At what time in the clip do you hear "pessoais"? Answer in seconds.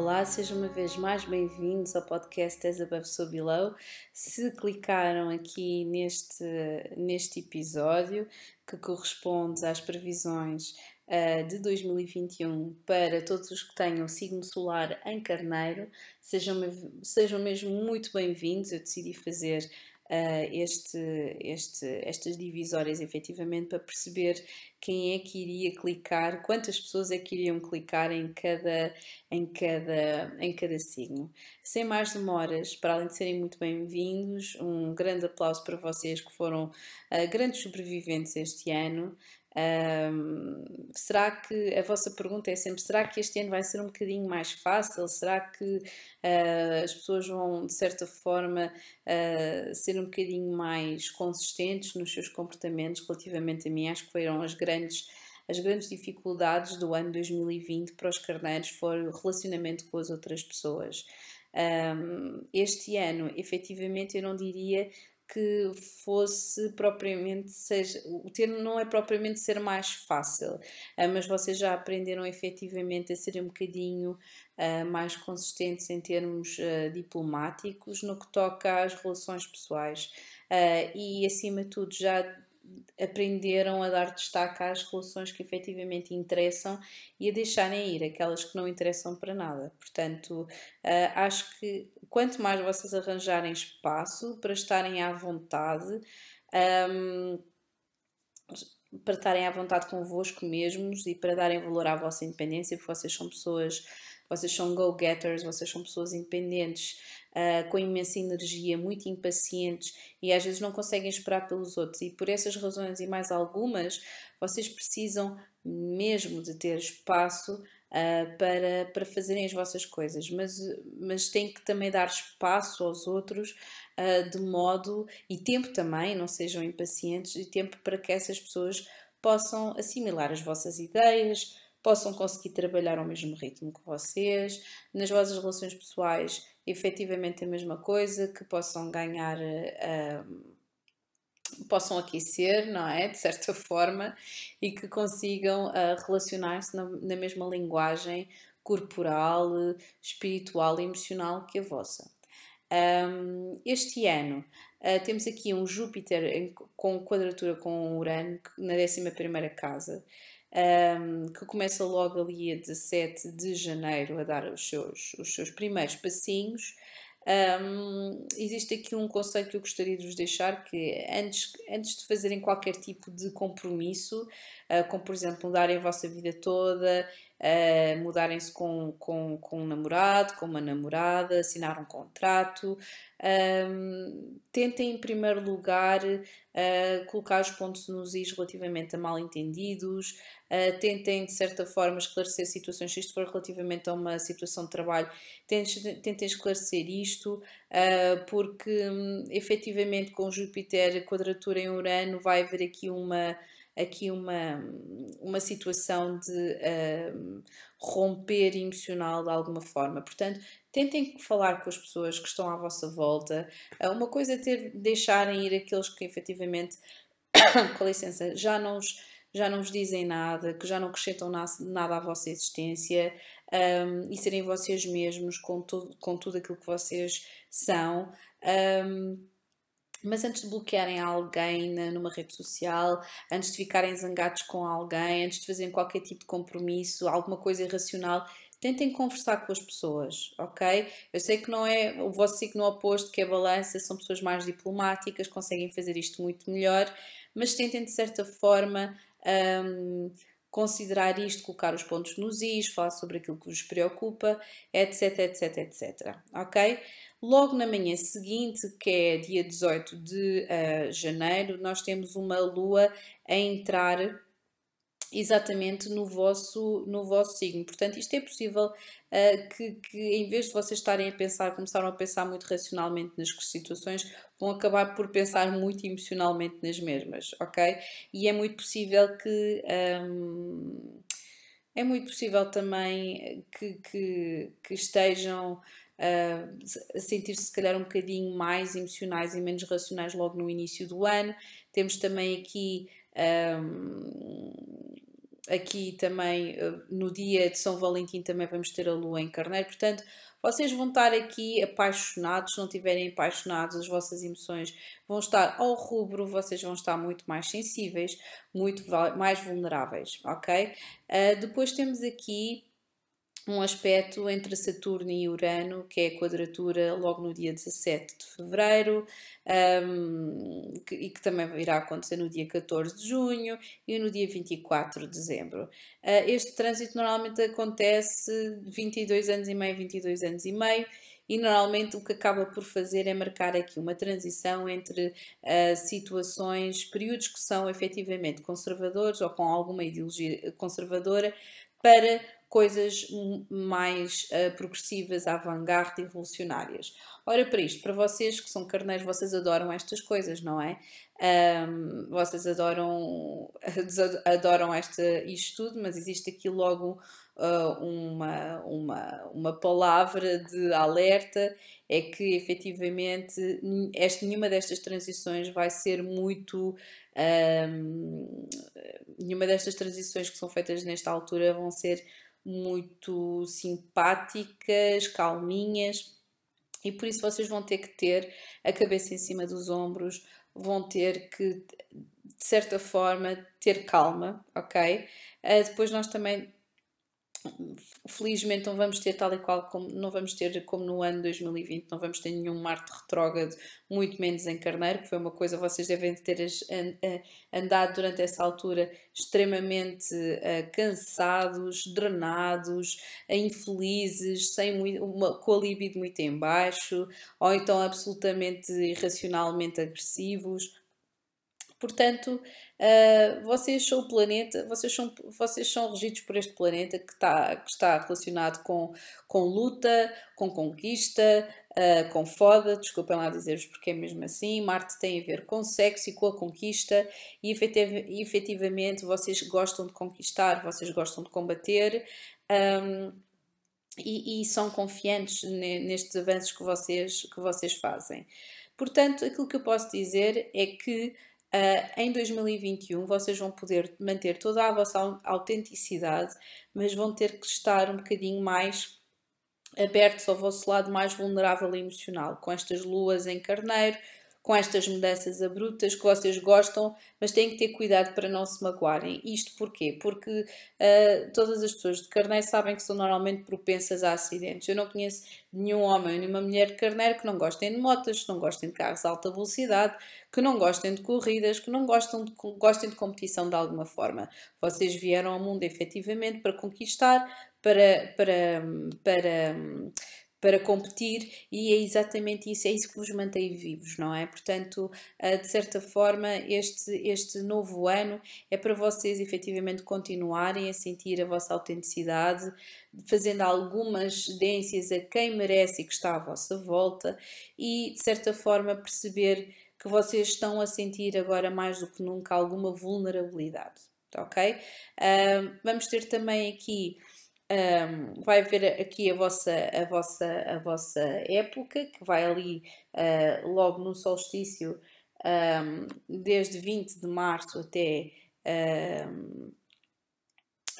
79.46-80.12, 135.74-136.46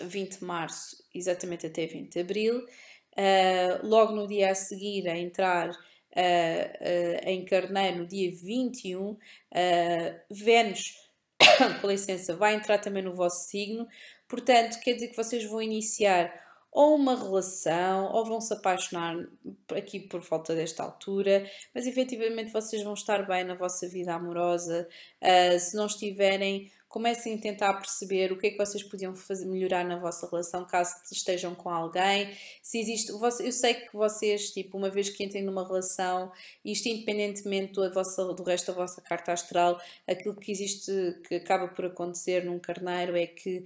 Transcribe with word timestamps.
20 0.02 0.38
de 0.38 0.44
março, 0.44 1.04
exatamente 1.12 1.66
até 1.66 1.86
20 1.86 2.12
de 2.12 2.20
abril. 2.20 2.64
Uh, 3.18 3.84
logo 3.84 4.12
no 4.12 4.28
dia 4.28 4.52
a 4.52 4.54
seguir, 4.54 5.08
a 5.08 5.18
entrar 5.18 5.70
uh, 5.70 5.74
em 7.24 7.44
Carneiro, 7.44 7.98
no 7.98 8.06
dia 8.06 8.30
21, 8.30 9.18
Vênus, 10.30 10.94
com 11.80 11.88
licença, 11.88 12.36
vai 12.36 12.54
entrar 12.54 12.78
também 12.78 13.02
no 13.02 13.12
vosso 13.12 13.48
signo. 13.48 13.88
Portanto, 14.28 14.78
quer 14.78 14.94
dizer 14.94 15.08
que 15.08 15.16
vocês 15.16 15.44
vão 15.44 15.60
iniciar 15.60 16.49
ou 16.72 16.94
uma 16.94 17.16
relação, 17.16 18.12
ou 18.12 18.24
vão 18.24 18.40
se 18.40 18.52
apaixonar 18.54 19.16
aqui 19.76 20.00
por 20.00 20.20
volta 20.20 20.54
desta 20.54 20.82
altura, 20.82 21.48
mas 21.74 21.86
efetivamente 21.86 22.52
vocês 22.52 22.82
vão 22.82 22.94
estar 22.94 23.26
bem 23.26 23.44
na 23.44 23.54
vossa 23.54 23.88
vida 23.88 24.14
amorosa. 24.14 24.88
Uh, 25.20 25.58
se 25.58 25.76
não 25.76 25.86
estiverem, 25.86 26.70
comecem 26.90 27.36
a 27.36 27.38
tentar 27.38 27.74
perceber 27.74 28.32
o 28.32 28.36
que 28.36 28.48
é 28.48 28.50
que 28.50 28.58
vocês 28.58 28.82
podiam 28.82 29.14
fazer, 29.14 29.46
melhorar 29.46 29.84
na 29.84 29.96
vossa 29.96 30.28
relação 30.28 30.66
caso 30.66 30.92
estejam 31.10 31.54
com 31.54 31.70
alguém. 31.70 32.36
Se 32.60 32.80
existe, 32.80 33.12
eu 33.12 33.52
sei 33.52 33.74
que 33.74 33.92
vocês, 33.92 34.50
tipo, 34.50 34.76
uma 34.76 34.90
vez 34.90 35.08
que 35.08 35.24
entrem 35.24 35.42
numa 35.44 35.64
relação, 35.64 36.32
isto 36.64 36.88
independentemente 36.88 37.74
do, 37.74 37.92
vossa, 37.92 38.24
do 38.34 38.42
resto 38.42 38.72
da 38.72 38.72
vossa 38.72 39.00
carta 39.00 39.32
astral, 39.32 39.80
aquilo 40.06 40.34
que 40.34 40.50
existe, 40.50 40.92
que 41.28 41.36
acaba 41.36 41.68
por 41.68 41.84
acontecer 41.84 42.44
num 42.44 42.58
carneiro 42.58 43.16
é 43.16 43.26
que 43.26 43.64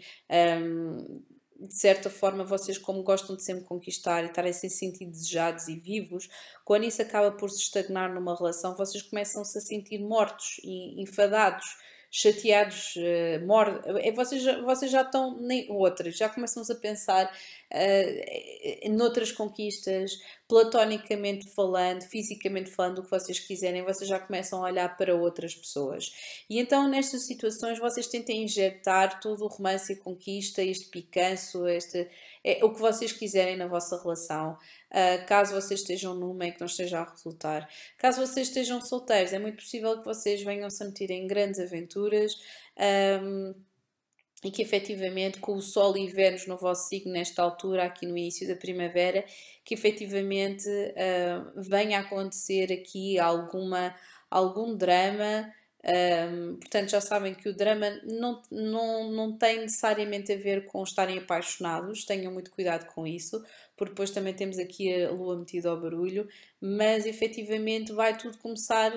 um, 0.61 1.23
de 1.61 1.75
certa 1.75 2.11
forma, 2.11 2.45
vocês, 2.45 2.77
como 2.77 3.03
gostam 3.03 3.37
de 3.37 3.43
sempre 3.43 3.65
conquistar 3.65 4.23
e 4.23 4.27
estarem 4.27 4.53
sem 4.53 4.69
sentir 4.69 5.07
desejados 5.07 5.69
e 5.69 5.77
vivos, 5.77 6.29
quando 6.65 6.85
isso 6.85 7.01
acaba 7.01 7.33
por 7.33 7.51
se 7.51 7.63
estagnar 7.63 8.13
numa 8.13 8.37
relação, 8.37 8.77
vocês 8.77 9.03
começam-se 9.03 9.57
a 9.57 9.61
sentir 9.61 9.99
mortos 9.99 10.61
e 10.65 11.01
enfadados, 11.01 11.65
chateados, 12.11 12.95
uh. 12.97 13.99
Eh, 13.99 14.13
vocês, 14.13 14.43
já, 14.43 14.61
vocês 14.63 14.91
já 14.91 15.03
estão, 15.03 15.41
nem 15.41 15.71
outras, 15.71 16.17
já 16.17 16.29
começam-se 16.29 16.71
a 16.71 16.77
pensar 16.77 17.33
uh, 17.73 18.91
noutras 18.91 19.33
conquistas, 19.33 20.13
platonicamente 20.49 21.49
falando, 21.55 22.03
fisicamente 22.03 22.71
falando, 22.71 22.99
o 22.99 23.03
que 23.03 23.11
vocês 23.11 23.39
quiserem, 23.39 23.83
vocês 23.83 24.09
já 24.09 24.19
começam 24.19 24.61
a 24.65 24.69
olhar 24.69 24.97
para 24.97 25.15
outras 25.15 25.55
pessoas. 25.55 26.13
E 26.49 26.59
então, 26.59 26.89
nestas 26.89 27.27
situações, 27.27 27.79
vocês 27.79 28.07
tentem 28.07 28.45
injetar 28.45 29.21
todo 29.21 29.45
o 29.45 29.49
romance 29.49 29.93
e 29.93 29.97
conquista, 29.97 30.63
este 30.63 30.87
picanço, 30.87 31.67
este, 31.67 32.09
é, 32.43 32.65
o 32.65 32.73
que 32.73 32.81
vocês 32.81 33.13
quiserem 33.13 33.57
na 33.57 33.67
vossa 33.67 34.01
relação. 34.01 34.59
Uh, 34.91 35.27
caso 35.27 35.55
vocês 35.55 35.81
estejam 35.81 36.15
numa 36.15 36.47
e 36.47 36.53
que 36.53 36.61
não 36.61 36.67
esteja 36.67 37.01
a 37.01 37.11
resultar. 37.11 37.69
Caso 37.99 38.25
vocês 38.25 38.49
estejam 38.49 38.81
solteiros, 38.81 39.33
é 39.33 39.39
muito 39.39 39.57
possível 39.57 39.99
que 39.99 40.05
vocês 40.05 40.43
venham 40.43 40.71
se 40.71 40.85
meter 40.85 41.11
em 41.11 41.27
grandes 41.27 41.59
aventuras. 41.59 42.35
Um, 43.21 43.55
e 44.45 44.51
que 44.51 44.61
efetivamente 44.61 45.39
com 45.39 45.55
o 45.55 45.63
Sol 45.63 45.97
e 45.97 46.07
Vênus 46.07 46.47
no 46.47 46.59
vosso 46.59 46.91
signo 46.91 47.11
nesta 47.11 47.43
altura, 47.43 47.85
aqui 47.85 48.05
no 48.05 48.17
início 48.17 48.47
da 48.47 48.55
primavera, 48.55 49.25
que 49.65 49.73
efetivamente 49.73 50.69
uh, 50.69 51.51
venha 51.57 51.99
a 51.99 52.03
acontecer 52.03 52.71
aqui 52.71 53.19
alguma, 53.19 53.95
algum 54.31 54.77
drama. 54.77 55.51
Um, 55.87 56.57
portanto, 56.57 56.91
já 56.91 57.01
sabem 57.01 57.35
que 57.35 57.49
o 57.49 57.55
drama 57.55 57.91
não, 58.05 58.41
não, 58.51 59.11
não 59.11 59.37
tem 59.37 59.61
necessariamente 59.61 60.33
a 60.33 60.37
ver 60.37 60.67
com 60.67 60.83
estarem 60.83 61.19
apaixonados, 61.19 62.05
tenham 62.05 62.33
muito 62.33 62.51
cuidado 62.51 62.87
com 62.87 63.07
isso, 63.07 63.43
porque 63.77 63.93
depois 63.93 64.11
também 64.11 64.35
temos 64.35 64.59
aqui 64.59 65.05
a 65.05 65.11
lua 65.11 65.39
metida 65.39 65.71
ao 65.71 65.81
barulho, 65.81 66.29
mas 66.61 67.05
efetivamente 67.05 67.93
vai 67.93 68.17
tudo 68.17 68.39
começar, 68.39 68.93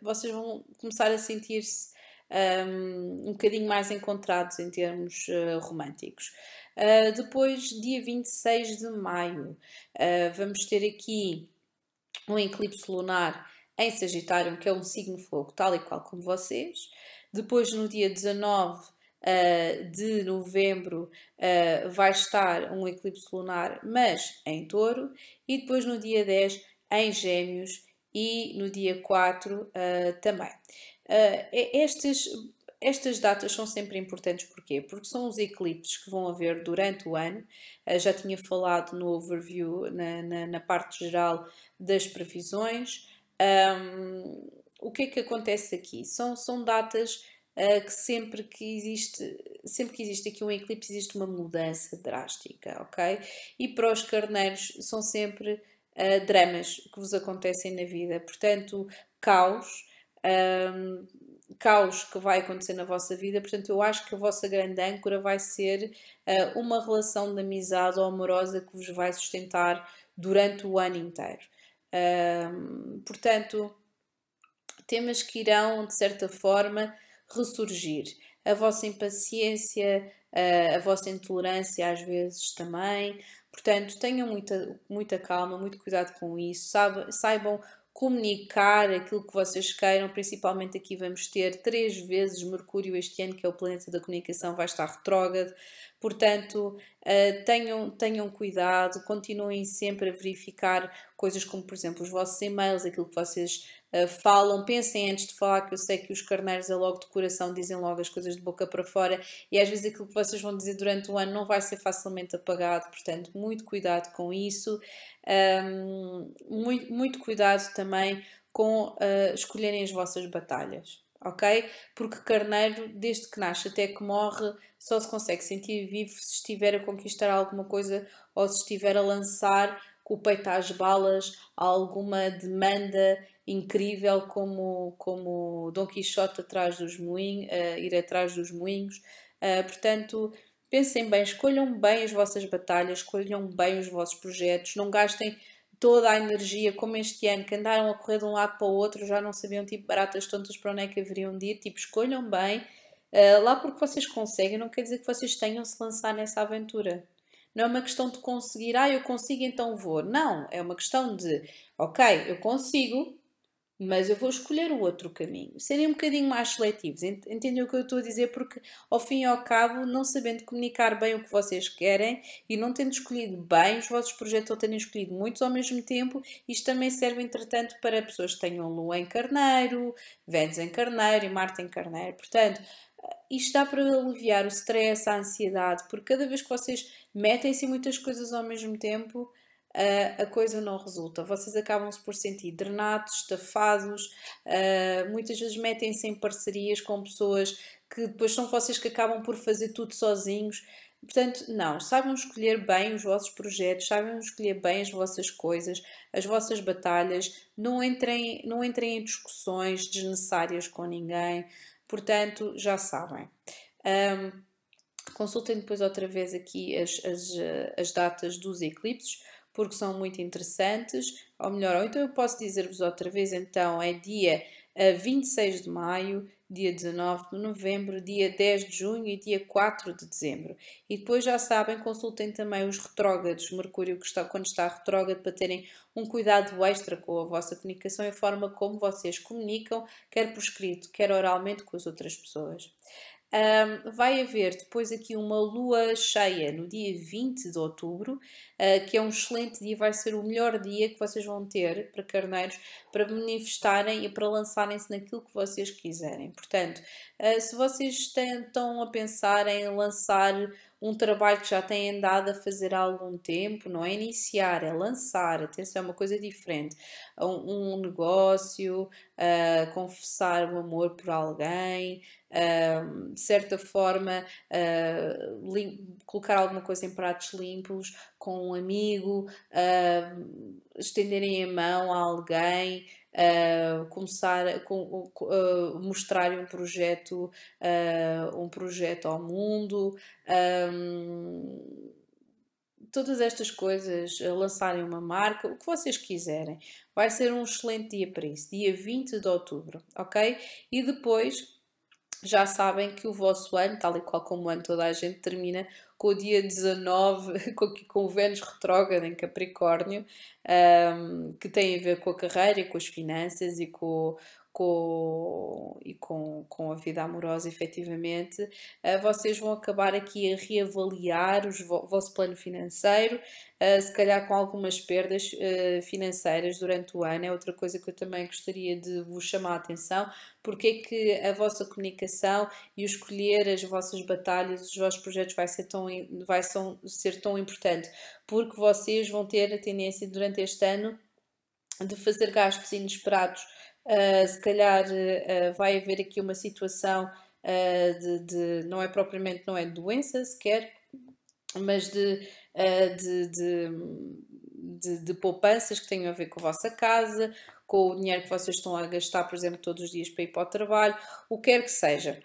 vocês 0.00 0.32
vão 0.32 0.64
começar 0.78 1.10
a 1.10 1.18
sentir-se 1.18 1.99
um, 2.30 3.28
um 3.28 3.32
bocadinho 3.32 3.66
mais 3.66 3.90
encontrados 3.90 4.58
em 4.58 4.70
termos 4.70 5.26
uh, 5.28 5.58
românticos. 5.60 6.32
Uh, 6.76 7.12
depois, 7.14 7.68
dia 7.80 8.02
26 8.02 8.78
de 8.78 8.90
maio, 8.90 9.56
uh, 9.96 10.32
vamos 10.36 10.64
ter 10.66 10.86
aqui 10.86 11.48
um 12.28 12.38
eclipse 12.38 12.90
lunar 12.90 13.50
em 13.76 13.90
Sagitário, 13.90 14.58
que 14.58 14.68
é 14.68 14.72
um 14.72 14.82
signo 14.82 15.18
fogo, 15.18 15.52
tal 15.52 15.74
e 15.74 15.78
qual 15.78 16.02
como 16.02 16.22
vocês. 16.22 16.90
Depois, 17.32 17.72
no 17.72 17.88
dia 17.88 18.10
19 18.10 18.82
uh, 18.82 19.90
de 19.90 20.22
novembro, 20.24 21.10
uh, 21.38 21.90
vai 21.90 22.10
estar 22.10 22.72
um 22.72 22.86
eclipse 22.86 23.26
lunar, 23.32 23.80
mas 23.84 24.40
em 24.44 24.66
touro. 24.66 25.12
E 25.48 25.58
depois, 25.58 25.84
no 25.84 25.98
dia 25.98 26.24
10, 26.24 26.60
em 26.90 27.12
Gêmeos. 27.12 27.84
E 28.12 28.58
no 28.58 28.68
dia 28.68 29.00
4 29.00 29.62
uh, 29.62 29.70
também. 30.20 30.50
Uh, 31.10 31.42
estas, 31.72 32.28
estas 32.80 33.18
datas 33.18 33.50
são 33.50 33.66
sempre 33.66 33.98
importantes 33.98 34.46
porquê? 34.46 34.80
Porque 34.80 35.06
são 35.06 35.26
os 35.26 35.38
eclipses 35.38 35.96
que 35.96 36.08
vão 36.08 36.28
haver 36.28 36.62
durante 36.62 37.08
o 37.08 37.16
ano. 37.16 37.44
Uh, 37.84 37.98
já 37.98 38.12
tinha 38.12 38.38
falado 38.38 38.96
no 38.96 39.08
overview, 39.08 39.90
na, 39.90 40.22
na, 40.22 40.46
na 40.46 40.60
parte 40.60 41.04
geral 41.04 41.44
das 41.78 42.06
previsões. 42.06 43.08
Um, 43.40 44.48
o 44.80 44.92
que 44.92 45.02
é 45.02 45.06
que 45.08 45.20
acontece 45.20 45.74
aqui? 45.74 46.04
São, 46.04 46.36
são 46.36 46.64
datas 46.64 47.24
uh, 47.56 47.84
que 47.84 47.92
sempre 47.92 48.44
que 48.44 48.76
existe 48.76 49.36
sempre 49.64 49.96
que 49.96 50.02
existe 50.02 50.28
aqui 50.28 50.44
um 50.44 50.50
eclipse 50.50 50.92
existe 50.92 51.16
uma 51.16 51.26
mudança 51.26 51.96
drástica, 51.96 52.80
ok? 52.82 53.18
E 53.58 53.68
para 53.68 53.92
os 53.92 54.02
carneiros 54.02 54.76
são 54.80 55.02
sempre 55.02 55.54
uh, 55.54 56.26
dramas 56.26 56.76
que 56.92 57.00
vos 57.00 57.12
acontecem 57.12 57.74
na 57.74 57.84
vida, 57.84 58.20
portanto 58.20 58.86
caos, 59.20 59.84
um, 60.24 61.06
caos 61.58 62.04
que 62.04 62.18
vai 62.18 62.40
acontecer 62.40 62.74
na 62.74 62.84
vossa 62.84 63.16
vida. 63.16 63.40
Portanto, 63.40 63.70
eu 63.70 63.82
acho 63.82 64.06
que 64.06 64.14
a 64.14 64.18
vossa 64.18 64.48
grande 64.48 64.80
âncora 64.80 65.20
vai 65.20 65.38
ser 65.38 65.92
uh, 66.26 66.58
uma 66.58 66.84
relação 66.84 67.34
de 67.34 67.40
amizade 67.40 67.98
ou 67.98 68.04
amorosa 68.06 68.60
que 68.60 68.76
vos 68.76 68.88
vai 68.90 69.12
sustentar 69.12 69.88
durante 70.16 70.66
o 70.66 70.78
ano 70.78 70.96
inteiro. 70.96 71.42
Um, 71.92 73.02
portanto, 73.04 73.74
temas 74.86 75.22
que 75.22 75.40
irão, 75.40 75.86
de 75.86 75.94
certa 75.94 76.28
forma, 76.28 76.94
ressurgir. 77.28 78.04
A 78.44 78.54
vossa 78.54 78.86
impaciência, 78.86 80.10
uh, 80.32 80.76
a 80.76 80.78
vossa 80.78 81.10
intolerância, 81.10 81.90
às 81.90 82.00
vezes 82.00 82.54
também. 82.54 83.22
Portanto, 83.52 83.98
tenham 83.98 84.28
muita, 84.28 84.80
muita 84.88 85.18
calma, 85.18 85.58
muito 85.58 85.78
cuidado 85.78 86.18
com 86.18 86.38
isso. 86.38 86.72
saibam 87.10 87.60
comunicar 87.92 88.90
aquilo 88.90 89.26
que 89.26 89.32
vocês 89.32 89.72
queiram, 89.72 90.08
principalmente 90.08 90.76
aqui 90.76 90.96
vamos 90.96 91.26
ter 91.26 91.60
três 91.62 91.98
vezes 91.98 92.42
Mercúrio 92.42 92.96
este 92.96 93.22
ano, 93.22 93.34
que 93.34 93.44
é 93.44 93.48
o 93.48 93.52
planeta 93.52 93.90
da 93.90 94.00
comunicação, 94.00 94.56
vai 94.56 94.66
estar 94.66 94.86
retrógrado, 94.86 95.52
portanto 96.00 96.78
uh, 97.02 97.44
tenham, 97.44 97.90
tenham 97.90 98.30
cuidado, 98.30 99.04
continuem 99.04 99.64
sempre 99.64 100.10
a 100.10 100.12
verificar 100.12 100.90
coisas 101.16 101.44
como, 101.44 101.62
por 101.62 101.74
exemplo, 101.74 102.02
os 102.02 102.08
vossos 102.08 102.40
e-mails, 102.40 102.84
aquilo 102.84 103.06
que 103.06 103.14
vocês 103.14 103.68
uh, 103.92 104.08
falam, 104.08 104.64
pensem 104.64 105.10
antes 105.10 105.26
de 105.26 105.34
falar, 105.34 105.62
que 105.62 105.74
eu 105.74 105.78
sei 105.78 105.98
que 105.98 106.12
os 106.12 106.22
carneiros 106.22 106.70
é 106.70 106.74
logo 106.74 107.00
de 107.00 107.06
coração, 107.08 107.52
dizem 107.54 107.76
logo 107.76 108.00
as 108.00 108.08
coisas 108.08 108.36
de 108.36 108.42
boca 108.42 108.66
para 108.66 108.84
fora 108.84 109.20
e 109.50 109.58
às 109.58 109.68
vezes 109.68 109.86
aquilo 109.86 110.06
que 110.06 110.14
vocês 110.14 110.40
vão 110.40 110.56
dizer 110.56 110.74
durante 110.74 111.10
o 111.10 111.18
ano 111.18 111.32
não 111.32 111.46
vai 111.46 111.60
ser 111.60 111.76
facilmente 111.76 112.36
apagado, 112.36 112.90
portanto, 112.90 113.30
muito 113.34 113.64
cuidado 113.64 114.12
com 114.12 114.32
isso. 114.32 114.80
Um, 115.26 116.32
muito, 116.48 116.92
muito 116.92 117.18
cuidado 117.18 117.72
também 117.74 118.24
com 118.52 118.88
uh, 118.88 119.34
escolherem 119.34 119.82
as 119.82 119.92
vossas 119.92 120.26
batalhas, 120.26 121.02
ok? 121.20 121.68
Porque 121.94 122.18
carneiro, 122.18 122.88
desde 122.88 123.30
que 123.30 123.38
nasce 123.38 123.68
até 123.68 123.86
que 123.86 124.02
morre, 124.02 124.52
só 124.78 124.98
se 124.98 125.08
consegue 125.08 125.42
sentir 125.44 125.86
vivo 125.86 126.10
se 126.10 126.36
estiver 126.36 126.74
a 126.74 126.84
conquistar 126.84 127.30
alguma 127.30 127.64
coisa 127.64 128.06
ou 128.34 128.48
se 128.48 128.62
estiver 128.62 128.96
a 128.96 129.02
lançar 129.02 129.80
com 130.02 130.14
o 130.14 130.18
peito 130.18 130.48
às 130.48 130.70
balas 130.72 131.38
alguma 131.54 132.30
demanda 132.30 133.18
incrível 133.46 134.22
como, 134.22 134.94
como 134.98 135.70
Dom 135.72 135.86
Quixote 135.86 136.40
atrás 136.40 136.78
dos 136.78 136.98
moinhos, 136.98 137.50
uh, 137.52 137.78
ir 137.78 137.94
atrás 137.94 138.34
dos 138.34 138.50
moinhos. 138.50 138.98
Uh, 139.42 139.62
portanto, 139.64 140.32
Pensem 140.70 141.10
bem, 141.10 141.22
escolham 141.24 141.76
bem 141.80 142.04
as 142.04 142.12
vossas 142.12 142.44
batalhas, 142.44 143.00
escolham 143.00 143.48
bem 143.48 143.80
os 143.80 143.88
vossos 143.88 144.14
projetos, 144.14 144.76
não 144.76 144.88
gastem 144.88 145.36
toda 145.80 146.08
a 146.08 146.16
energia, 146.16 146.72
como 146.72 146.96
este 146.96 147.26
ano, 147.26 147.42
que 147.42 147.56
andaram 147.56 147.90
a 147.90 147.94
correr 147.94 148.18
de 148.18 148.24
um 148.24 148.30
lado 148.30 148.56
para 148.56 148.68
o 148.68 148.70
outro, 148.70 149.04
já 149.04 149.20
não 149.20 149.32
sabiam, 149.32 149.66
tipo, 149.66 149.88
baratas 149.88 150.26
tontas 150.26 150.56
para 150.56 150.70
onde 150.70 150.82
é 150.82 150.86
que 150.86 151.00
haveriam 151.00 151.36
de 151.36 151.46
ir. 151.46 151.58
Tipo, 151.58 151.76
escolham 151.76 152.30
bem, 152.30 152.60
uh, 152.60 153.42
lá 153.42 153.56
porque 153.56 153.80
vocês 153.80 154.06
conseguem, 154.06 154.58
não 154.58 154.68
quer 154.68 154.82
dizer 154.82 154.98
que 154.98 155.06
vocês 155.06 155.34
tenham 155.34 155.64
se 155.64 155.76
lançar 155.82 156.14
nessa 156.14 156.42
aventura. 156.42 157.04
Não 157.52 157.64
é 157.64 157.66
uma 157.66 157.82
questão 157.82 158.08
de 158.08 158.18
conseguir, 158.18 158.76
ah, 158.76 158.88
eu 158.88 159.02
consigo, 159.02 159.42
então 159.42 159.76
vou. 159.76 160.04
Não, 160.04 160.46
é 160.52 160.62
uma 160.62 160.76
questão 160.76 161.16
de, 161.16 161.42
ok, 161.76 162.30
eu 162.30 162.38
consigo, 162.38 163.18
mas 163.80 164.10
eu 164.10 164.16
vou 164.16 164.28
escolher 164.28 164.70
o 164.70 164.80
outro 164.80 165.08
caminho. 165.08 165.58
Serem 165.58 165.86
um 165.86 165.92
bocadinho 165.92 166.28
mais 166.28 166.50
seletivos, 166.50 167.02
entendem 167.02 167.62
o 167.62 167.66
que 167.66 167.74
eu 167.74 167.80
estou 167.80 167.98
a 167.98 168.02
dizer? 168.02 168.30
Porque, 168.30 168.60
ao 168.90 169.00
fim 169.00 169.22
e 169.22 169.24
ao 169.24 169.42
cabo, 169.42 169.86
não 169.86 170.04
sabendo 170.04 170.44
comunicar 170.44 171.00
bem 171.00 171.14
o 171.14 171.24
que 171.24 171.32
vocês 171.32 171.66
querem 171.66 172.20
e 172.46 172.58
não 172.58 172.74
tendo 172.74 172.92
escolhido 172.92 173.38
bem 173.38 173.78
os 173.78 173.88
vossos 173.88 174.12
projetos 174.12 174.50
ou 174.50 174.56
terem 174.58 174.76
escolhido 174.76 175.14
muitos 175.14 175.40
ao 175.40 175.48
mesmo 175.48 175.80
tempo, 175.82 176.22
isto 176.46 176.66
também 176.66 176.90
serve, 176.90 177.22
entretanto, 177.22 177.74
para 177.80 178.02
pessoas 178.02 178.34
que 178.34 178.40
tenham 178.42 178.68
Lua 178.68 178.98
em 178.98 179.06
Carneiro, 179.06 179.94
Vênus 180.28 180.58
em 180.58 180.68
Carneiro 180.68 181.24
e 181.24 181.30
Marte 181.30 181.62
em 181.62 181.68
Carneiro. 181.68 182.18
Portanto, 182.18 182.60
isto 183.30 183.54
dá 183.54 183.64
para 183.64 183.82
aliviar 183.82 184.44
o 184.44 184.48
stress, 184.48 185.08
a 185.08 185.16
ansiedade, 185.16 185.84
porque 185.88 186.12
cada 186.12 186.28
vez 186.28 186.42
que 186.42 186.48
vocês 186.50 186.92
metem-se 187.14 187.66
muitas 187.66 187.96
coisas 187.96 188.34
ao 188.34 188.42
mesmo 188.42 188.76
tempo, 188.76 189.32
a 190.18 190.26
coisa 190.26 190.60
não 190.60 190.76
resulta. 190.76 191.22
Vocês 191.22 191.54
acabam-se 191.54 192.00
por 192.00 192.14
sentir 192.14 192.52
drenados, 192.52 193.22
estafados, 193.22 194.14
muitas 195.10 195.38
vezes 195.38 195.56
metem-se 195.56 196.08
em 196.08 196.14
parcerias 196.14 196.80
com 196.80 197.02
pessoas 197.02 197.58
que 197.88 198.06
depois 198.06 198.32
são 198.32 198.48
vocês 198.48 198.78
que 198.78 198.88
acabam 198.88 199.22
por 199.22 199.36
fazer 199.36 199.68
tudo 199.70 199.94
sozinhos. 199.94 200.64
Portanto, 201.02 201.46
não, 201.48 201.80
saibam 201.80 202.12
escolher 202.12 202.64
bem 202.64 202.94
os 202.94 203.02
vossos 203.02 203.30
projetos, 203.30 203.86
saibam 203.86 204.18
escolher 204.18 204.60
bem 204.60 204.82
as 204.82 204.90
vossas 204.90 205.30
coisas, 205.30 205.82
as 206.12 206.26
vossas 206.26 206.60
batalhas, 206.60 207.46
não 207.56 207.82
entrem, 207.82 208.42
não 208.44 208.62
entrem 208.62 208.98
em 208.98 209.04
discussões 209.04 209.86
desnecessárias 209.86 210.68
com 210.68 210.84
ninguém, 210.84 211.46
portanto, 211.88 212.52
já 212.56 212.76
sabem. 212.76 213.28
Um, 213.84 214.42
consultem 215.14 215.56
depois 215.56 215.80
outra 215.80 216.06
vez 216.06 216.34
aqui 216.34 216.76
as, 216.76 217.00
as, 217.02 217.30
as 217.78 217.92
datas 217.92 218.36
dos 218.36 218.60
eclipses, 218.60 219.22
porque 219.60 219.76
são 219.76 219.92
muito 219.92 220.22
interessantes, 220.22 221.22
ou 221.38 221.50
melhor, 221.50 221.76
ou 221.76 221.84
então 221.84 222.00
eu 222.00 222.08
posso 222.08 222.38
dizer-vos 222.38 222.80
outra 222.80 223.10
vez, 223.10 223.30
então 223.30 223.82
é 223.82 223.92
dia 223.92 224.42
26 224.74 225.54
eh, 225.54 225.62
de 225.62 225.68
maio, 225.68 226.26
dia 226.48 226.72
19 226.72 227.28
de 227.30 227.36
novembro, 227.36 228.00
dia 228.00 228.30
10 228.30 228.64
de 228.64 228.76
junho 228.78 229.06
e 229.06 229.18
dia 229.18 229.38
4 229.38 229.92
de 229.94 230.06
dezembro. 230.06 230.56
E 230.88 230.96
depois 230.96 231.22
já 231.22 231.38
sabem, 231.38 231.78
consultem 231.78 232.32
também 232.32 232.66
os 232.66 232.78
retrógrados, 232.78 233.50
Mercúrio 233.50 234.00
que 234.00 234.06
está, 234.06 234.24
quando 234.24 234.46
está 234.46 234.66
retrógrado, 234.66 235.20
para 235.20 235.30
terem 235.30 235.68
um 235.94 236.06
cuidado 236.06 236.64
extra 236.64 236.96
com 236.96 237.20
a 237.20 237.24
vossa 237.24 237.54
comunicação 237.54 238.06
e 238.06 238.08
a 238.08 238.14
forma 238.14 238.48
como 238.48 238.78
vocês 238.78 239.18
comunicam, 239.18 239.86
quer 240.10 240.32
por 240.32 240.40
escrito, 240.42 240.90
quer 240.90 241.12
oralmente 241.12 241.64
com 241.64 241.76
as 241.76 241.86
outras 241.86 242.16
pessoas. 242.16 242.72
Um, 243.32 243.92
vai 243.92 244.20
haver 244.20 244.56
depois 244.56 244.90
aqui 244.90 245.14
uma 245.16 245.38
lua 245.38 245.94
cheia 245.94 246.50
no 246.50 246.66
dia 246.66 246.98
20 246.98 247.52
de 247.52 247.58
outubro, 247.58 248.14
uh, 248.14 248.86
que 248.88 248.96
é 248.96 249.00
um 249.00 249.08
excelente 249.08 249.60
dia, 249.60 249.76
vai 249.76 249.92
ser 249.92 250.16
o 250.16 250.22
melhor 250.22 250.58
dia 250.58 250.88
que 250.88 250.98
vocês 250.98 251.24
vão 251.24 251.46
ter 251.46 251.92
para 251.92 252.02
carneiros 252.02 252.58
para 252.90 253.06
manifestarem 253.06 254.04
e 254.04 254.08
para 254.08 254.28
lançarem-se 254.28 254.90
naquilo 254.90 255.22
que 255.22 255.32
vocês 255.32 255.70
quiserem. 255.70 256.32
Portanto, 256.32 256.82
uh, 257.20 257.40
se 257.40 257.54
vocês 257.54 258.12
estão 258.16 258.82
a 258.82 258.88
pensar 258.88 259.46
em 259.46 259.68
lançar 259.68 260.34
um 260.80 260.94
trabalho 260.94 261.40
que 261.40 261.48
já 261.48 261.60
têm 261.60 261.90
andado 261.90 262.30
a 262.30 262.34
fazer 262.34 262.74
há 262.74 262.78
algum 262.80 263.18
tempo, 263.18 263.68
não 263.68 263.84
é 263.84 263.92
iniciar, 263.92 264.64
é 264.64 264.72
lançar, 264.72 265.42
atenção, 265.42 265.82
é 265.82 265.84
uma 265.84 265.94
coisa 265.94 266.18
diferente. 266.18 266.76
Um, 267.20 267.74
um 267.74 267.80
negócio, 267.80 268.84
uh, 268.84 269.74
confessar 269.74 270.52
o 270.52 270.58
amor 270.58 270.96
por 270.96 271.10
alguém, 271.10 272.02
uh, 272.30 273.12
de 273.12 273.20
certa 273.20 273.58
forma, 273.58 274.24
uh, 274.50 275.94
colocar 276.06 276.38
alguma 276.38 276.62
coisa 276.62 276.86
em 276.86 276.94
pratos 276.94 277.34
limpos 277.34 277.94
com 278.18 278.48
um 278.48 278.54
amigo, 278.54 279.26
estenderem 280.76 281.44
a 281.44 281.46
mão 281.46 281.92
a 281.92 281.98
alguém. 281.98 282.86
Uh, 283.12 283.86
começar 283.86 284.62
com, 284.62 285.10
uh, 285.20 285.80
mostrar 285.80 286.30
um 286.30 286.46
projeto 286.46 287.24
uh, 287.24 288.40
um 288.40 288.48
projeto 288.48 289.08
ao 289.08 289.20
mundo 289.20 289.96
um, 290.72 291.92
todas 292.92 293.20
estas 293.20 293.50
coisas 293.50 294.20
lançarem 294.20 294.84
uma 294.84 295.00
marca 295.00 295.48
o 295.48 295.58
que 295.58 295.66
vocês 295.66 295.96
quiserem. 295.96 296.60
Vai 296.94 297.10
ser 297.10 297.32
um 297.32 297.42
excelente 297.42 297.96
dia 297.96 298.12
para 298.12 298.28
isso 298.28 298.48
dia 298.50 298.72
20 298.72 299.18
de 299.18 299.26
outubro 299.26 299.82
ok? 299.96 300.38
E 300.70 300.80
depois 300.80 301.58
já 302.22 302.46
sabem 302.46 302.94
que 302.94 303.08
o 303.08 303.12
vosso 303.12 303.56
ano, 303.56 303.78
tal 303.78 303.96
e 303.96 304.00
qual 304.00 304.22
como 304.22 304.44
o 304.44 304.48
ano 304.48 304.62
toda 304.62 304.84
a 304.84 304.92
gente 304.92 305.20
termina 305.20 305.66
com 306.00 306.08
o 306.08 306.14
dia 306.14 306.42
19, 306.42 307.52
com, 307.52 307.74
com 307.86 308.04
o 308.06 308.08
Vênus 308.08 308.40
retrógrado 308.40 309.04
em 309.04 309.14
Capricórnio, 309.14 310.06
um, 310.48 311.34
que 311.34 311.46
tem 311.46 311.78
a 311.78 311.82
ver 311.82 312.00
com 312.00 312.08
a 312.08 312.16
carreira 312.16 312.64
com 312.64 312.78
as 312.78 312.86
finanças 312.86 313.60
e 313.60 313.66
com, 313.66 314.16
com, 314.52 315.78
e 315.84 315.94
com, 315.94 316.44
com 316.48 316.72
a 316.72 316.74
vida 316.74 317.02
amorosa, 317.02 317.48
efetivamente, 317.48 318.42
uh, 318.42 319.00
vocês 319.02 319.38
vão 319.38 319.52
acabar 319.52 319.94
aqui 319.94 320.32
a 320.32 320.36
reavaliar 320.36 321.46
o 321.46 321.86
vosso 321.86 322.12
plano 322.12 322.36
financeiro, 322.36 323.16
uh, 323.16 323.80
se 323.80 323.92
calhar 323.92 324.26
com 324.26 324.34
algumas 324.34 324.80
perdas 324.80 325.32
uh, 325.32 325.82
financeiras 325.82 326.58
durante 326.58 326.96
o 326.96 327.04
ano. 327.04 327.26
É 327.26 327.32
outra 327.32 327.52
coisa 327.52 327.78
que 327.78 327.90
eu 327.90 327.94
também 327.94 328.26
gostaria 328.26 328.78
de 328.78 329.02
vos 329.02 329.24
chamar 329.24 329.52
a 329.52 329.56
atenção, 329.56 330.10
porque 330.42 330.66
é 330.66 330.74
que 330.88 331.12
a 331.20 331.32
vossa 331.32 331.64
comunicação 331.64 332.48
e 332.76 332.84
o 332.84 332.86
escolher 332.86 333.48
as 333.48 333.62
vossas 333.62 334.02
batalhas, 334.02 334.62
os 334.62 334.76
vossos 334.76 335.00
projetos 335.00 335.34
vai 335.34 335.46
ser 335.46 335.64
tão, 335.64 335.86
vai 336.26 336.42
são, 336.42 336.78
ser 336.86 337.20
tão 337.20 337.38
importante, 337.38 337.88
porque 338.26 338.56
vocês 338.56 339.08
vão 339.08 339.24
ter 339.26 339.54
a 339.54 339.58
tendência 339.58 340.08
durante 340.08 340.40
este 340.40 340.64
ano 340.64 340.98
de 341.86 341.96
fazer 341.96 342.30
gastos 342.30 342.72
inesperados 342.72 343.42
Uh, 343.86 344.28
se 344.28 344.40
calhar 344.40 344.84
uh, 344.84 345.54
vai 345.56 345.78
haver 345.78 346.00
aqui 346.00 346.20
uma 346.20 346.34
situação 346.34 347.04
uh, 347.06 347.98
de, 347.98 348.18
de, 348.20 348.68
não 348.68 348.82
é 348.82 348.88
propriamente 348.88 349.42
não 349.46 349.56
é 349.56 349.64
doença 349.64 350.24
sequer, 350.24 350.72
mas 351.54 351.90
de, 351.90 352.28
de, 352.98 353.26
de, 354.52 355.04
de, 355.04 355.14
poupanças 355.14 355.80
que 355.80 355.88
tenham 355.88 356.10
a 356.10 356.14
ver 356.14 356.26
com 356.26 356.38
a 356.38 356.52
vossa 356.52 356.70
casa, 356.70 357.34
com 357.66 357.90
o 357.90 357.96
dinheiro 357.96 358.22
que 358.22 358.28
vocês 358.28 358.56
estão 358.56 358.76
a 358.76 358.86
gastar, 358.86 359.24
por 359.24 359.34
exemplo, 359.34 359.58
todos 359.58 359.82
os 359.82 359.90
dias 359.90 360.08
para 360.08 360.24
ir 360.24 360.28
para 360.28 360.42
o 360.42 360.46
trabalho, 360.46 360.96
o 361.28 361.40
que 361.40 361.50
quer 361.50 361.62
que 361.62 361.70
seja 361.70 362.22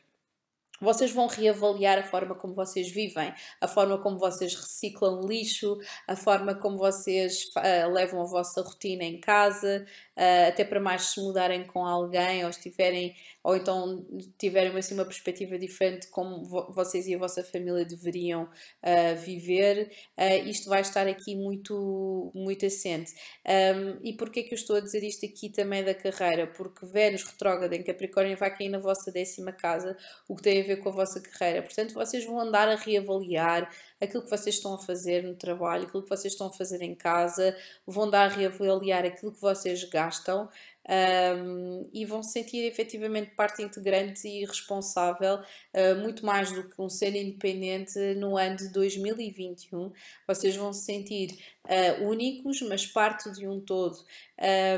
vocês 0.79 1.11
vão 1.11 1.27
reavaliar 1.27 1.99
a 1.99 2.03
forma 2.03 2.35
como 2.35 2.53
vocês 2.53 2.89
vivem, 2.89 3.33
a 3.61 3.67
forma 3.67 3.97
como 3.97 4.17
vocês 4.17 4.53
reciclam 4.55 5.21
lixo, 5.21 5.77
a 6.07 6.15
forma 6.15 6.55
como 6.55 6.77
vocês 6.77 7.45
uh, 7.55 7.91
levam 7.91 8.21
a 8.21 8.25
vossa 8.25 8.61
rotina 8.61 9.03
em 9.03 9.19
casa, 9.19 9.85
uh, 10.17 10.49
até 10.49 10.63
para 10.63 10.79
mais 10.79 11.03
se 11.03 11.21
mudarem 11.21 11.65
com 11.65 11.85
alguém 11.85 12.43
ou 12.43 12.49
estiverem 12.49 13.15
ou 13.45 13.55
então 13.55 14.03
tiverem 14.39 14.75
assim, 14.75 14.95
uma 14.95 15.05
perspectiva 15.05 15.55
diferente 15.59 16.07
de 16.07 16.07
como 16.07 16.43
vo 16.43 16.73
vocês 16.73 17.05
e 17.05 17.13
a 17.13 17.17
vossa 17.19 17.43
família 17.43 17.85
deveriam 17.85 18.45
uh, 18.45 19.15
viver, 19.23 19.91
uh, 20.17 20.49
isto 20.49 20.67
vai 20.67 20.81
estar 20.81 21.07
aqui 21.07 21.35
muito, 21.35 22.31
muito 22.33 22.65
assente. 22.65 23.13
Um, 23.45 23.99
e 24.03 24.13
porquê 24.13 24.41
que 24.41 24.55
eu 24.55 24.57
estou 24.57 24.77
a 24.77 24.79
dizer 24.79 25.03
isto 25.03 25.27
aqui 25.27 25.51
também 25.51 25.83
da 25.83 25.93
carreira? 25.93 26.47
Porque 26.47 26.87
Vênus 26.87 27.21
retrógrada 27.21 27.75
em 27.75 27.83
Capricórnio 27.83 28.35
vai 28.35 28.49
cair 28.49 28.69
na 28.69 28.79
vossa 28.79 29.11
décima 29.11 29.51
casa, 29.51 29.95
o 30.27 30.35
que 30.35 30.41
tem 30.41 30.61
a 30.61 30.65
ver 30.65 30.77
com 30.77 30.89
a 30.89 30.93
vossa 30.93 31.21
carreira. 31.21 31.61
Portanto, 31.61 31.93
vocês 31.93 32.25
vão 32.25 32.39
andar 32.39 32.67
a 32.67 32.75
reavaliar 32.75 33.69
aquilo 34.01 34.23
que 34.23 34.29
vocês 34.29 34.55
estão 34.55 34.73
a 34.73 34.79
fazer 34.79 35.21
no 35.21 35.35
trabalho, 35.35 35.85
aquilo 35.85 36.01
que 36.01 36.09
vocês 36.09 36.33
estão 36.33 36.47
a 36.47 36.51
fazer 36.51 36.81
em 36.81 36.95
casa, 36.95 37.55
vão 37.85 38.09
dar 38.09 38.25
a 38.25 38.33
reavaliar 38.33 39.05
aquilo 39.05 39.31
que 39.31 39.41
vocês 39.41 39.83
gastam 39.83 40.49
um, 40.87 41.89
e 41.91 42.05
vão 42.05 42.21
se 42.21 42.31
sentir 42.31 42.63
efetivamente 42.65 43.31
parte 43.31 43.63
integrante 43.63 44.27
e 44.27 44.45
responsável, 44.45 45.39
uh, 45.39 45.95
muito 46.01 46.25
mais 46.25 46.51
do 46.51 46.63
que 46.63 46.79
um 46.79 46.89
ser 46.89 47.15
independente 47.15 47.97
no 48.15 48.37
ano 48.37 48.57
de 48.57 48.69
2021. 48.69 49.91
Vocês 50.27 50.55
vão 50.55 50.71
se 50.71 50.85
sentir 50.85 51.37
uh, 51.65 52.07
únicos, 52.07 52.61
mas 52.61 52.85
parte 52.85 53.31
de 53.31 53.47
um 53.47 53.59
todo. 53.59 53.97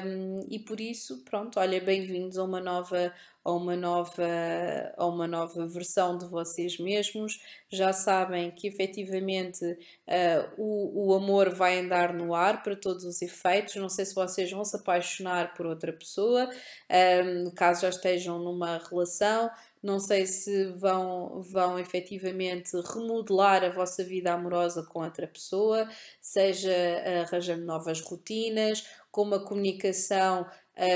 Um, 0.05 0.45
e 0.49 0.59
por 0.59 0.79
isso, 0.79 1.23
pronto, 1.23 1.59
olha, 1.59 1.79
bem-vindos 1.81 2.37
a 2.37 2.43
uma 2.43 2.59
nova 2.59 3.13
a 3.47 3.51
uma 3.53 3.77
nova, 3.77 4.27
a 4.97 5.05
uma 5.05 5.25
nova 5.25 5.65
versão 5.65 6.17
de 6.17 6.25
vocês 6.25 6.77
mesmos. 6.77 7.41
Já 7.69 7.93
sabem 7.93 8.51
que 8.51 8.67
efetivamente 8.67 9.63
uh, 9.65 10.51
o, 10.57 11.07
o 11.07 11.13
amor 11.13 11.55
vai 11.55 11.79
andar 11.79 12.13
no 12.13 12.35
ar 12.35 12.61
para 12.61 12.75
todos 12.75 13.05
os 13.05 13.21
efeitos. 13.21 13.77
Não 13.77 13.87
sei 13.87 14.03
se 14.03 14.13
vocês 14.13 14.51
vão 14.51 14.65
se 14.65 14.75
apaixonar 14.75 15.53
por 15.53 15.65
outra 15.65 15.93
pessoa, 15.93 16.49
um, 17.25 17.49
caso 17.51 17.83
já 17.83 17.89
estejam 17.89 18.37
numa 18.37 18.79
relação. 18.79 19.49
Não 19.81 19.99
sei 19.99 20.25
se 20.25 20.71
vão, 20.73 21.41
vão 21.41 21.77
efetivamente 21.79 22.71
remodelar 22.93 23.63
a 23.63 23.69
vossa 23.69 24.03
vida 24.03 24.33
amorosa 24.33 24.83
com 24.83 25.03
outra 25.03 25.27
pessoa, 25.27 25.87
seja 26.21 26.71
arranjando 27.23 27.65
novas 27.65 28.01
rotinas, 28.01 28.83
com 29.11 29.21
uma 29.23 29.43
comunicação 29.43 30.45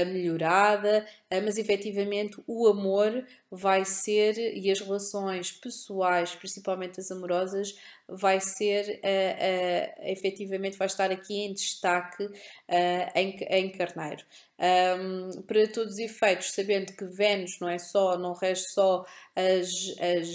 melhorada, 0.06 1.06
uh, 1.32 1.42
mas 1.44 1.58
efetivamente 1.58 2.42
o 2.48 2.68
amor 2.68 3.26
vai 3.50 3.84
ser, 3.86 4.38
e 4.38 4.72
as 4.72 4.80
relações 4.80 5.52
pessoais, 5.52 6.36
principalmente 6.36 7.00
as 7.00 7.12
amorosas, 7.12 7.76
vai 8.08 8.40
ser, 8.40 9.00
uh, 9.00 10.10
efetivamente, 10.10 10.78
vai 10.78 10.88
estar 10.88 11.12
aqui 11.12 11.46
em 11.46 11.54
destaque 11.54 12.30
em, 13.16 13.38
em 13.50 13.72
Carneiro. 13.72 14.24
Um, 14.60 15.42
para 15.42 15.68
todos 15.68 15.94
os 15.94 16.00
efeitos, 16.00 16.52
sabendo 16.52 16.94
que 16.94 17.06
Vênus 17.06 17.58
não 17.60 17.68
é 17.68 17.80
só, 17.80 18.16
não 18.18 18.34
rege 18.34 18.62
só 18.66 19.04
as, 19.36 19.96
as, 20.00 20.28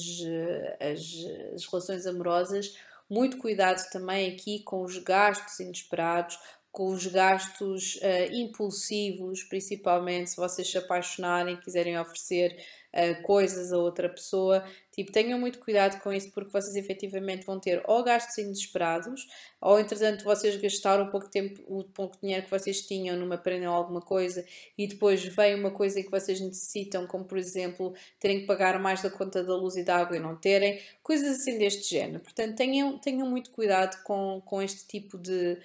as, 0.80 1.54
as 1.54 1.66
relações 1.66 2.06
amorosas, 2.06 2.76
muito 3.08 3.38
cuidado 3.38 3.88
também 3.90 4.32
aqui 4.32 4.60
com 4.64 4.82
os 4.82 4.98
gastos 4.98 5.60
inesperados, 5.60 6.38
com 6.76 6.90
os 6.90 7.06
gastos 7.06 7.94
uh, 7.96 8.34
impulsivos, 8.34 9.42
principalmente 9.44 10.28
se 10.28 10.36
vocês 10.36 10.70
se 10.70 10.76
apaixonarem, 10.76 11.56
quiserem 11.56 11.98
oferecer 11.98 12.54
uh, 12.92 13.22
coisas 13.22 13.72
a 13.72 13.78
outra 13.78 14.10
pessoa. 14.10 14.62
Tipo, 14.92 15.10
tenham 15.10 15.38
muito 15.38 15.58
cuidado 15.58 15.98
com 16.02 16.12
isso, 16.12 16.30
porque 16.32 16.52
vocês 16.52 16.76
efetivamente 16.76 17.46
vão 17.46 17.58
ter 17.58 17.82
ou 17.86 18.04
gastos 18.04 18.36
inesperados, 18.36 19.26
ou 19.58 19.80
entretanto 19.80 20.22
vocês 20.22 20.54
gastaram 20.56 21.04
o 21.04 21.10
pouco 21.10 21.30
tempo, 21.30 21.62
o 21.66 21.82
pouco 21.82 22.18
dinheiro 22.20 22.44
que 22.44 22.50
vocês 22.50 22.82
tinham 22.82 23.16
numa 23.16 23.38
prenda 23.38 23.70
ou 23.70 23.74
alguma 23.74 24.02
coisa, 24.02 24.44
e 24.76 24.86
depois 24.86 25.24
vem 25.24 25.54
uma 25.54 25.70
coisa 25.70 26.02
que 26.02 26.10
vocês 26.10 26.38
necessitam, 26.40 27.06
como 27.06 27.24
por 27.24 27.38
exemplo 27.38 27.94
terem 28.20 28.40
que 28.40 28.46
pagar 28.46 28.78
mais 28.78 29.00
da 29.00 29.08
conta 29.08 29.42
da 29.42 29.56
luz 29.56 29.76
e 29.76 29.82
da 29.82 29.96
água 29.96 30.14
e 30.14 30.20
não 30.20 30.36
terem, 30.36 30.78
coisas 31.02 31.40
assim 31.40 31.56
deste 31.56 31.88
género. 31.88 32.20
Portanto, 32.20 32.54
tenham, 32.54 32.98
tenham 32.98 33.26
muito 33.26 33.50
cuidado 33.50 34.02
com, 34.02 34.42
com 34.44 34.60
este 34.60 34.86
tipo 34.86 35.16
de 35.16 35.56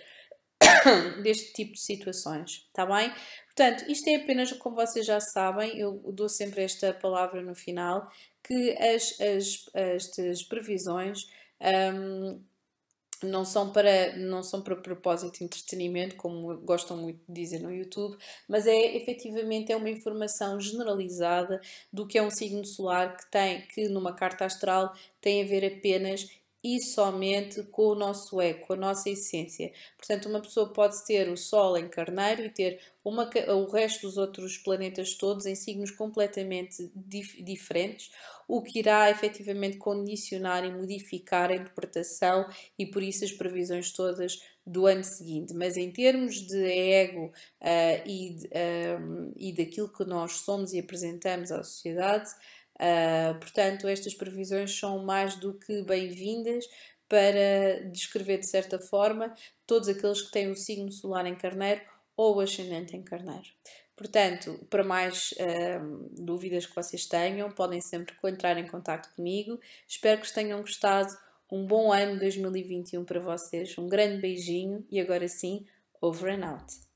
deste 1.23 1.53
tipo 1.53 1.73
de 1.73 1.81
situações, 1.81 2.65
está 2.67 2.85
bem? 2.85 3.11
Portanto, 3.45 3.89
isto 3.89 4.09
é 4.09 4.15
apenas, 4.15 4.51
como 4.53 4.75
vocês 4.75 5.05
já 5.05 5.19
sabem, 5.19 5.77
eu 5.77 6.01
dou 6.13 6.29
sempre 6.29 6.63
esta 6.63 6.93
palavra 6.93 7.41
no 7.41 7.55
final, 7.55 8.09
que 8.43 8.71
as, 8.71 9.19
as, 9.19 9.69
estas 9.73 10.43
previsões 10.43 11.27
um, 11.93 12.41
não 13.23 13.45
são 13.45 13.71
para 13.71 14.15
não 14.17 14.41
são 14.41 14.61
para 14.61 14.75
propósito 14.75 15.37
de 15.37 15.43
entretenimento, 15.43 16.15
como 16.15 16.57
gostam 16.57 16.97
muito 16.97 17.19
de 17.27 17.41
dizer 17.41 17.59
no 17.59 17.71
YouTube, 17.71 18.17
mas 18.47 18.65
é 18.65 18.95
efetivamente 18.95 19.71
é 19.71 19.75
uma 19.75 19.89
informação 19.89 20.59
generalizada 20.59 21.61
do 21.93 22.07
que 22.07 22.17
é 22.17 22.23
um 22.23 22.31
signo 22.31 22.65
solar 22.65 23.17
que 23.17 23.29
tem 23.29 23.61
que 23.67 23.87
numa 23.87 24.13
carta 24.13 24.45
astral 24.45 24.93
tem 25.19 25.43
a 25.43 25.45
ver 25.45 25.65
apenas 25.65 26.27
e 26.63 26.79
somente 26.79 27.63
com 27.63 27.87
o 27.87 27.95
nosso 27.95 28.39
ego, 28.39 28.67
com 28.67 28.73
a 28.73 28.77
nossa 28.77 29.09
essência. 29.09 29.71
Portanto, 29.97 30.29
uma 30.29 30.41
pessoa 30.41 30.71
pode 30.71 31.03
ter 31.05 31.27
o 31.29 31.35
Sol 31.35 31.77
em 31.77 31.87
Carneiro 31.87 32.43
e 32.43 32.49
ter 32.49 32.79
uma, 33.03 33.27
o 33.47 33.65
resto 33.65 34.07
dos 34.07 34.17
outros 34.17 34.57
planetas 34.57 35.15
todos 35.15 35.45
em 35.45 35.55
signos 35.55 35.89
completamente 35.89 36.91
dif 36.95 37.41
diferentes, 37.41 38.11
o 38.47 38.61
que 38.61 38.79
irá 38.79 39.09
efetivamente 39.09 39.77
condicionar 39.77 40.63
e 40.63 40.71
modificar 40.71 41.49
a 41.49 41.55
interpretação 41.55 42.47
e 42.77 42.85
por 42.85 43.01
isso 43.01 43.23
as 43.23 43.31
previsões 43.31 43.91
todas 43.91 44.39
do 44.65 44.85
ano 44.85 45.03
seguinte. 45.03 45.53
Mas 45.53 45.77
em 45.77 45.89
termos 45.89 46.41
de 46.41 46.63
ego 46.63 47.31
uh, 47.61 48.07
e, 48.07 48.37
um, 48.99 49.31
e 49.35 49.51
daquilo 49.51 49.89
que 49.89 50.05
nós 50.05 50.33
somos 50.33 50.73
e 50.73 50.79
apresentamos 50.79 51.51
à 51.51 51.63
sociedade, 51.63 52.29
Uh, 52.81 53.37
portanto, 53.39 53.87
estas 53.87 54.15
previsões 54.15 54.77
são 54.77 55.05
mais 55.05 55.35
do 55.35 55.53
que 55.53 55.83
bem-vindas 55.83 56.65
para 57.07 57.87
descrever 57.91 58.39
de 58.39 58.49
certa 58.49 58.79
forma 58.79 59.35
todos 59.67 59.87
aqueles 59.87 60.21
que 60.21 60.31
têm 60.31 60.49
o 60.49 60.55
signo 60.55 60.91
solar 60.91 61.27
em 61.27 61.35
Carneiro 61.35 61.81
ou 62.17 62.37
o 62.37 62.39
ascendente 62.39 62.95
em 62.95 63.03
Carneiro. 63.03 63.49
Portanto, 63.95 64.65
para 64.67 64.83
mais 64.83 65.31
uh, 65.33 66.09
dúvidas 66.11 66.65
que 66.65 66.73
vocês 66.73 67.05
tenham, 67.05 67.51
podem 67.51 67.79
sempre 67.81 68.15
entrar 68.25 68.57
em 68.57 68.65
contato 68.65 69.13
comigo. 69.15 69.59
Espero 69.87 70.19
que 70.19 70.33
tenham 70.33 70.61
gostado. 70.61 71.15
Um 71.51 71.67
bom 71.67 71.93
ano 71.93 72.17
2021 72.17 73.05
para 73.05 73.19
vocês. 73.19 73.77
Um 73.77 73.87
grande 73.87 74.19
beijinho 74.19 74.83
e 74.89 74.99
agora 74.99 75.27
sim, 75.27 75.65
over 76.01 76.33
and 76.33 76.47
out. 76.47 76.90